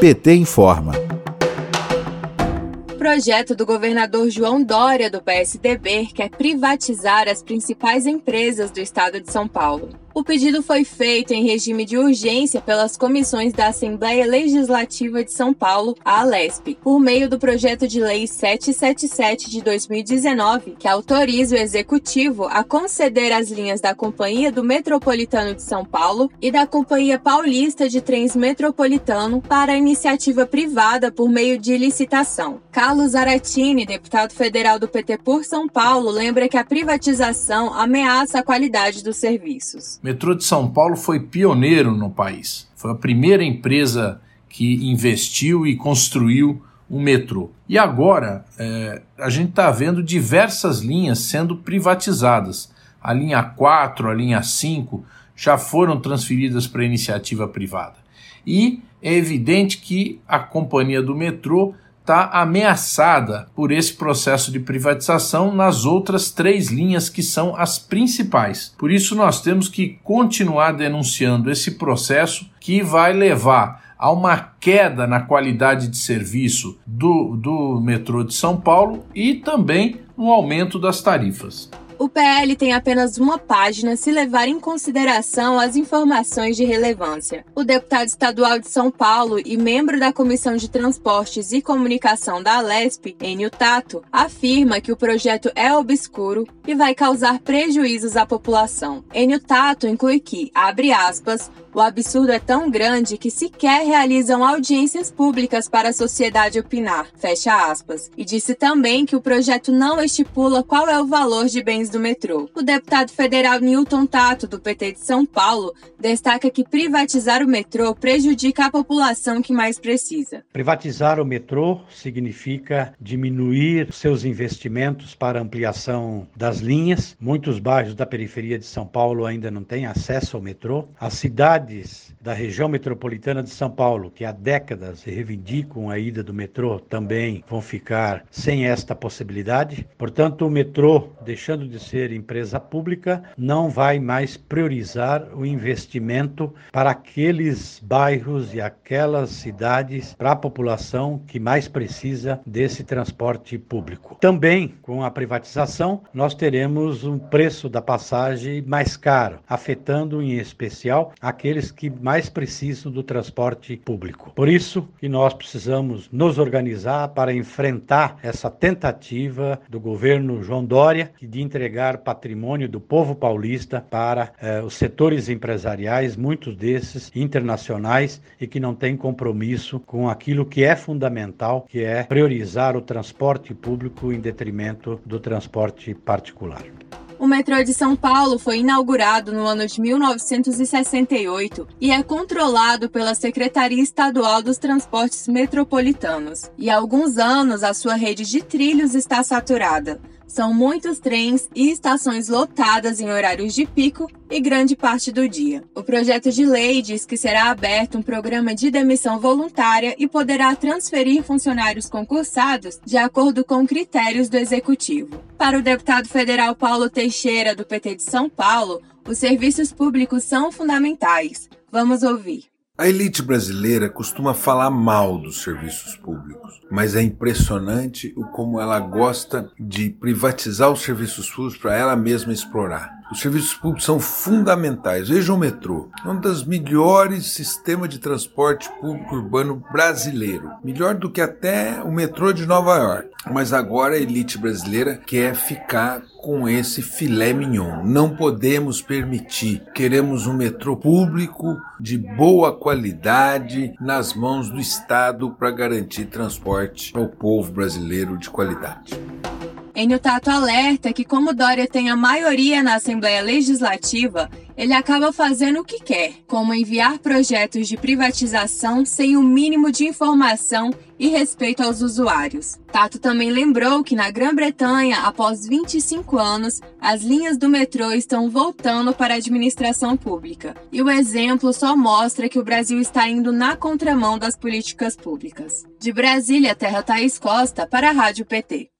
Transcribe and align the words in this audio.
PT 0.00 0.34
informa 0.34 0.92
projeto 2.98 3.54
do 3.54 3.66
governador 3.66 4.30
João 4.30 4.62
Dória, 4.62 5.10
do 5.10 5.22
PSDB, 5.22 6.06
quer 6.06 6.30
privatizar 6.30 7.28
as 7.28 7.42
principais 7.42 8.06
empresas 8.06 8.70
do 8.70 8.80
estado 8.80 9.20
de 9.20 9.30
São 9.30 9.46
Paulo. 9.46 9.90
O 10.16 10.22
pedido 10.22 10.62
foi 10.62 10.84
feito 10.84 11.34
em 11.34 11.44
regime 11.44 11.84
de 11.84 11.98
urgência 11.98 12.60
pelas 12.60 12.96
comissões 12.96 13.52
da 13.52 13.66
Assembleia 13.66 14.24
Legislativa 14.24 15.24
de 15.24 15.32
São 15.32 15.52
Paulo, 15.52 15.96
a 16.04 16.20
Alesp, 16.20 16.76
por 16.80 17.00
meio 17.00 17.28
do 17.28 17.36
projeto 17.36 17.88
de 17.88 17.98
lei 17.98 18.24
777 18.28 19.50
de 19.50 19.60
2019, 19.60 20.76
que 20.78 20.86
autoriza 20.86 21.56
o 21.56 21.58
executivo 21.58 22.44
a 22.44 22.62
conceder 22.62 23.32
as 23.32 23.50
linhas 23.50 23.80
da 23.80 23.92
Companhia 23.92 24.52
do 24.52 24.62
Metropolitano 24.62 25.52
de 25.52 25.64
São 25.64 25.84
Paulo 25.84 26.30
e 26.40 26.52
da 26.52 26.64
Companhia 26.64 27.18
Paulista 27.18 27.88
de 27.88 28.00
Trens 28.00 28.36
Metropolitano 28.36 29.42
para 29.42 29.76
iniciativa 29.76 30.46
privada 30.46 31.10
por 31.10 31.28
meio 31.28 31.58
de 31.58 31.76
licitação. 31.76 32.60
Carlos 32.70 33.16
Aratini, 33.16 33.84
deputado 33.84 34.32
federal 34.32 34.78
do 34.78 34.86
PT 34.86 35.18
por 35.18 35.44
São 35.44 35.68
Paulo, 35.68 36.08
lembra 36.08 36.48
que 36.48 36.56
a 36.56 36.64
privatização 36.64 37.74
ameaça 37.74 38.38
a 38.38 38.44
qualidade 38.44 39.02
dos 39.02 39.16
serviços 39.16 40.03
metrô 40.04 40.34
de 40.34 40.44
São 40.44 40.70
Paulo 40.70 40.96
foi 40.96 41.18
pioneiro 41.18 41.90
no 41.90 42.10
país. 42.10 42.68
Foi 42.76 42.90
a 42.90 42.94
primeira 42.94 43.42
empresa 43.42 44.20
que 44.50 44.86
investiu 44.86 45.66
e 45.66 45.74
construiu 45.74 46.62
um 46.90 47.00
metrô. 47.00 47.50
E 47.66 47.78
agora 47.78 48.44
é, 48.58 49.00
a 49.18 49.30
gente 49.30 49.48
está 49.48 49.70
vendo 49.70 50.02
diversas 50.02 50.80
linhas 50.80 51.20
sendo 51.20 51.56
privatizadas. 51.56 52.70
A 53.02 53.14
linha 53.14 53.42
4, 53.42 54.10
a 54.10 54.12
linha 54.12 54.42
5 54.42 55.02
já 55.34 55.56
foram 55.56 55.98
transferidas 55.98 56.66
para 56.66 56.84
iniciativa 56.84 57.48
privada. 57.48 57.96
E 58.46 58.82
é 59.00 59.14
evidente 59.14 59.78
que 59.78 60.20
a 60.28 60.38
companhia 60.38 61.02
do 61.02 61.14
metrô 61.14 61.72
está 62.04 62.28
ameaçada 62.34 63.48
por 63.56 63.72
esse 63.72 63.94
processo 63.94 64.52
de 64.52 64.60
privatização 64.60 65.54
nas 65.54 65.86
outras 65.86 66.30
três 66.30 66.68
linhas 66.68 67.08
que 67.08 67.22
são 67.22 67.56
as 67.56 67.78
principais. 67.78 68.74
Por 68.76 68.92
isso, 68.92 69.16
nós 69.16 69.40
temos 69.40 69.70
que 69.70 69.98
continuar 70.04 70.72
denunciando 70.72 71.50
esse 71.50 71.72
processo 71.72 72.46
que 72.60 72.82
vai 72.82 73.14
levar 73.14 73.94
a 73.98 74.12
uma 74.12 74.36
queda 74.60 75.06
na 75.06 75.20
qualidade 75.20 75.88
de 75.88 75.96
serviço 75.96 76.78
do, 76.86 77.36
do 77.36 77.80
metrô 77.80 78.22
de 78.22 78.34
São 78.34 78.60
Paulo 78.60 79.06
e 79.14 79.36
também 79.36 80.02
no 80.14 80.30
aumento 80.30 80.78
das 80.78 81.00
tarifas. 81.00 81.70
O 81.98 82.08
PL 82.08 82.56
tem 82.56 82.72
apenas 82.72 83.18
uma 83.18 83.38
página 83.38 83.96
se 83.96 84.10
levar 84.10 84.48
em 84.48 84.58
consideração 84.58 85.58
as 85.60 85.76
informações 85.76 86.56
de 86.56 86.64
relevância. 86.64 87.44
O 87.54 87.62
deputado 87.62 88.08
estadual 88.08 88.58
de 88.58 88.68
São 88.68 88.90
Paulo 88.90 89.38
e 89.38 89.56
membro 89.56 89.98
da 89.98 90.12
Comissão 90.12 90.56
de 90.56 90.68
Transportes 90.68 91.52
e 91.52 91.62
Comunicação 91.62 92.42
da 92.42 92.56
Alesp, 92.58 93.16
Enio 93.20 93.50
Tato, 93.50 94.02
afirma 94.10 94.80
que 94.80 94.90
o 94.90 94.96
projeto 94.96 95.50
é 95.54 95.72
obscuro 95.72 96.46
e 96.66 96.74
vai 96.74 96.94
causar 96.94 97.38
prejuízos 97.40 98.16
à 98.16 98.26
população. 98.26 99.04
Enio 99.14 99.40
Tato 99.40 99.86
inclui 99.86 100.18
que, 100.18 100.50
abre 100.54 100.92
aspas, 100.92 101.50
o 101.74 101.80
absurdo 101.80 102.30
é 102.30 102.38
tão 102.38 102.70
grande 102.70 103.18
que 103.18 103.30
sequer 103.30 103.84
realizam 103.84 104.44
audiências 104.44 105.10
públicas 105.10 105.68
para 105.68 105.88
a 105.88 105.92
sociedade 105.92 106.58
opinar, 106.58 107.08
fecha 107.16 107.70
aspas. 107.70 108.10
E 108.16 108.24
disse 108.24 108.54
também 108.54 109.04
que 109.04 109.16
o 109.16 109.20
projeto 109.20 109.72
não 109.72 110.00
estipula 110.00 110.62
qual 110.62 110.88
é 110.88 111.00
o 111.00 111.06
valor 111.06 111.46
de 111.46 111.62
bens 111.62 111.90
do 111.90 111.98
metrô. 111.98 112.48
O 112.54 112.62
deputado 112.62 113.10
federal 113.10 113.58
Newton 113.58 114.06
Tato, 114.06 114.46
do 114.46 114.60
PT 114.60 114.92
de 114.92 115.00
São 115.00 115.26
Paulo, 115.26 115.74
destaca 115.98 116.48
que 116.50 116.62
privatizar 116.62 117.42
o 117.42 117.48
metrô 117.48 117.94
prejudica 117.94 118.66
a 118.66 118.70
população 118.70 119.42
que 119.42 119.52
mais 119.52 119.78
precisa. 119.78 120.44
Privatizar 120.52 121.18
o 121.18 121.24
metrô 121.24 121.80
significa 121.90 122.94
diminuir 123.00 123.92
seus 123.92 124.24
investimentos 124.24 125.14
para 125.14 125.40
ampliação 125.40 126.28
das 126.36 126.58
linhas. 126.58 127.16
Muitos 127.20 127.58
bairros 127.58 127.94
da 127.94 128.06
periferia 128.06 128.58
de 128.58 128.66
São 128.66 128.86
Paulo 128.86 129.26
ainda 129.26 129.50
não 129.50 129.64
têm 129.64 129.86
acesso 129.86 130.36
ao 130.36 130.42
metrô. 130.42 130.86
A 131.00 131.10
cidade 131.10 131.63
cidades 131.64 132.14
da 132.20 132.32
região 132.32 132.68
metropolitana 132.68 133.42
de 133.42 133.50
São 133.50 133.70
Paulo, 133.70 134.10
que 134.10 134.24
há 134.24 134.32
décadas 134.32 135.02
reivindicam 135.02 135.90
a 135.90 135.98
ida 135.98 136.22
do 136.22 136.32
metrô, 136.32 136.78
também 136.78 137.44
vão 137.48 137.60
ficar 137.60 138.24
sem 138.30 138.66
esta 138.66 138.94
possibilidade. 138.94 139.86
Portanto, 139.98 140.46
o 140.46 140.50
metrô, 140.50 141.10
deixando 141.22 141.68
de 141.68 141.78
ser 141.78 142.12
empresa 142.12 142.58
pública, 142.58 143.22
não 143.36 143.68
vai 143.68 143.98
mais 143.98 144.36
priorizar 144.36 145.28
o 145.34 145.44
investimento 145.44 146.54
para 146.72 146.90
aqueles 146.90 147.80
bairros 147.82 148.54
e 148.54 148.60
aquelas 148.60 149.30
cidades, 149.30 150.14
para 150.14 150.32
a 150.32 150.36
população 150.36 151.20
que 151.26 151.38
mais 151.38 151.68
precisa 151.68 152.40
desse 152.46 152.84
transporte 152.84 153.58
público. 153.58 154.16
Também, 154.20 154.74
com 154.80 155.02
a 155.02 155.10
privatização, 155.10 156.02
nós 156.12 156.34
teremos 156.34 157.04
um 157.04 157.18
preço 157.18 157.68
da 157.68 157.82
passagem 157.82 158.62
mais 158.62 158.96
caro, 158.96 159.40
afetando 159.46 160.22
em 160.22 160.38
especial 160.38 161.12
aqueles 161.20 161.53
aqueles 161.54 161.70
que 161.70 161.88
mais 161.88 162.28
precisam 162.28 162.90
do 162.90 163.02
transporte 163.02 163.76
público. 163.76 164.32
Por 164.34 164.48
isso 164.48 164.88
que 164.98 165.08
nós 165.08 165.32
precisamos 165.32 166.08
nos 166.10 166.38
organizar 166.38 167.08
para 167.08 167.32
enfrentar 167.32 168.18
essa 168.22 168.50
tentativa 168.50 169.60
do 169.68 169.78
governo 169.78 170.42
João 170.42 170.64
Dória 170.64 171.12
de 171.22 171.40
entregar 171.40 171.98
patrimônio 171.98 172.68
do 172.68 172.80
povo 172.80 173.14
paulista 173.14 173.80
para 173.80 174.32
eh, 174.40 174.62
os 174.62 174.74
setores 174.74 175.28
empresariais, 175.28 176.16
muitos 176.16 176.56
desses 176.56 177.12
internacionais 177.14 178.20
e 178.40 178.46
que 178.46 178.58
não 178.58 178.74
têm 178.74 178.96
compromisso 178.96 179.78
com 179.78 180.08
aquilo 180.08 180.44
que 180.44 180.64
é 180.64 180.74
fundamental, 180.74 181.66
que 181.68 181.84
é 181.84 182.02
priorizar 182.02 182.76
o 182.76 182.82
transporte 182.82 183.54
público 183.54 184.12
em 184.12 184.20
detrimento 184.20 185.00
do 185.06 185.20
transporte 185.20 185.94
particular. 185.94 186.64
O 187.18 187.26
metrô 187.26 187.62
de 187.62 187.72
São 187.72 187.94
Paulo 187.94 188.38
foi 188.38 188.58
inaugurado 188.58 189.32
no 189.32 189.46
ano 189.46 189.66
de 189.66 189.80
1968 189.80 191.66
e 191.80 191.90
é 191.90 192.02
controlado 192.02 192.90
pela 192.90 193.14
Secretaria 193.14 193.82
Estadual 193.82 194.42
dos 194.42 194.58
Transportes 194.58 195.28
Metropolitanos. 195.28 196.50
E 196.58 196.68
há 196.68 196.76
alguns 196.76 197.16
anos 197.18 197.62
a 197.62 197.72
sua 197.72 197.94
rede 197.94 198.24
de 198.24 198.42
trilhos 198.42 198.94
está 198.94 199.22
saturada. 199.22 200.00
São 200.26 200.52
muitos 200.52 200.98
trens 200.98 201.48
e 201.54 201.70
estações 201.70 202.28
lotadas 202.28 203.00
em 203.00 203.10
horários 203.10 203.54
de 203.54 203.66
pico 203.66 204.10
e 204.30 204.40
grande 204.40 204.74
parte 204.74 205.12
do 205.12 205.28
dia. 205.28 205.62
O 205.74 205.82
projeto 205.82 206.30
de 206.30 206.44
lei 206.44 206.82
diz 206.82 207.04
que 207.04 207.16
será 207.16 207.50
aberto 207.50 207.98
um 207.98 208.02
programa 208.02 208.54
de 208.54 208.70
demissão 208.70 209.20
voluntária 209.20 209.94
e 209.98 210.08
poderá 210.08 210.54
transferir 210.56 211.22
funcionários 211.22 211.88
concursados 211.88 212.80
de 212.84 212.96
acordo 212.96 213.44
com 213.44 213.66
critérios 213.66 214.28
do 214.28 214.36
executivo. 214.36 215.22
Para 215.36 215.58
o 215.58 215.62
deputado 215.62 216.08
federal 216.08 216.54
Paulo 216.54 216.88
Teixeira, 216.88 217.54
do 217.54 217.64
PT 217.64 217.96
de 217.96 218.02
São 218.02 218.28
Paulo, 218.28 218.80
os 219.06 219.18
serviços 219.18 219.72
públicos 219.72 220.24
são 220.24 220.50
fundamentais. 220.50 221.48
Vamos 221.70 222.02
ouvir. 222.02 222.53
A 222.76 222.88
elite 222.88 223.22
brasileira 223.22 223.88
costuma 223.88 224.34
falar 224.34 224.68
mal 224.68 225.16
dos 225.16 225.42
serviços 225.44 225.94
públicos, 225.94 226.60
mas 226.68 226.96
é 226.96 227.02
impressionante 227.02 228.12
o 228.16 228.24
como 228.24 228.60
ela 228.60 228.80
gosta 228.80 229.48
de 229.56 229.90
privatizar 229.90 230.72
os 230.72 230.80
serviços 230.80 231.30
públicos 231.30 231.56
para 231.56 231.76
ela 231.76 231.94
mesma 231.94 232.32
explorar. 232.32 232.90
Os 233.12 233.20
serviços 233.20 233.54
públicos 233.54 233.84
são 233.84 234.00
fundamentais. 234.00 235.08
Veja 235.08 235.32
o 235.32 235.38
metrô, 235.38 235.88
é 236.04 236.08
um 236.08 236.18
dos 236.18 236.44
melhores 236.44 237.26
sistemas 237.32 237.88
de 237.88 237.98
transporte 237.98 238.68
público 238.80 239.16
urbano 239.16 239.62
brasileiro, 239.70 240.50
melhor 240.62 240.94
do 240.94 241.10
que 241.10 241.20
até 241.20 241.82
o 241.82 241.92
metrô 241.92 242.32
de 242.32 242.46
Nova 242.46 242.76
York. 242.76 243.10
Mas 243.32 243.52
agora 243.52 243.94
a 243.94 243.98
elite 243.98 244.36
brasileira 244.36 244.96
quer 244.96 245.34
ficar 245.34 246.02
com 246.20 246.48
esse 246.48 246.82
filé 246.82 247.32
mignon. 247.32 247.82
Não 247.84 248.14
podemos 248.14 248.82
permitir. 248.82 249.62
Queremos 249.74 250.26
um 250.26 250.34
metrô 250.34 250.76
público 250.76 251.56
de 251.80 251.96
boa 251.96 252.52
qualidade 252.54 253.74
nas 253.80 254.14
mãos 254.14 254.50
do 254.50 254.58
Estado 254.58 255.30
para 255.30 255.50
garantir 255.50 256.06
transporte 256.06 256.92
ao 256.96 257.08
povo 257.08 257.52
brasileiro 257.52 258.18
de 258.18 258.28
qualidade. 258.28 258.98
Enio 259.74 259.98
Tato 259.98 260.30
alerta 260.30 260.92
que, 260.92 261.04
como 261.04 261.34
Dória 261.34 261.66
tem 261.66 261.90
a 261.90 261.96
maioria 261.96 262.62
na 262.62 262.76
Assembleia 262.76 263.20
Legislativa, 263.20 264.30
ele 264.56 264.72
acaba 264.72 265.12
fazendo 265.12 265.58
o 265.58 265.64
que 265.64 265.80
quer, 265.80 266.12
como 266.28 266.54
enviar 266.54 267.00
projetos 267.00 267.66
de 267.66 267.76
privatização 267.76 268.84
sem 268.84 269.16
o 269.16 269.22
mínimo 269.22 269.72
de 269.72 269.84
informação 269.84 270.72
e 270.96 271.08
respeito 271.08 271.60
aos 271.60 271.82
usuários. 271.82 272.56
Tato 272.70 273.00
também 273.00 273.32
lembrou 273.32 273.82
que 273.82 273.96
na 273.96 274.12
Grã-Bretanha, 274.12 275.00
após 275.00 275.44
25 275.44 276.18
anos, 276.18 276.60
as 276.80 277.02
linhas 277.02 277.36
do 277.36 277.48
metrô 277.48 277.90
estão 277.90 278.30
voltando 278.30 278.92
para 278.92 279.14
a 279.14 279.16
administração 279.16 279.96
pública. 279.96 280.54
E 280.70 280.80
o 280.82 280.88
exemplo 280.88 281.52
só 281.52 281.76
mostra 281.76 282.28
que 282.28 282.38
o 282.38 282.44
Brasil 282.44 282.80
está 282.80 283.08
indo 283.08 283.32
na 283.32 283.56
contramão 283.56 284.20
das 284.20 284.36
políticas 284.36 284.94
públicas. 284.94 285.64
De 285.80 285.92
Brasília, 285.92 286.54
Terra 286.54 286.80
Thaís 286.80 287.18
Costa, 287.18 287.66
para 287.66 287.88
a 287.88 287.92
Rádio 287.92 288.24
PT. 288.24 288.73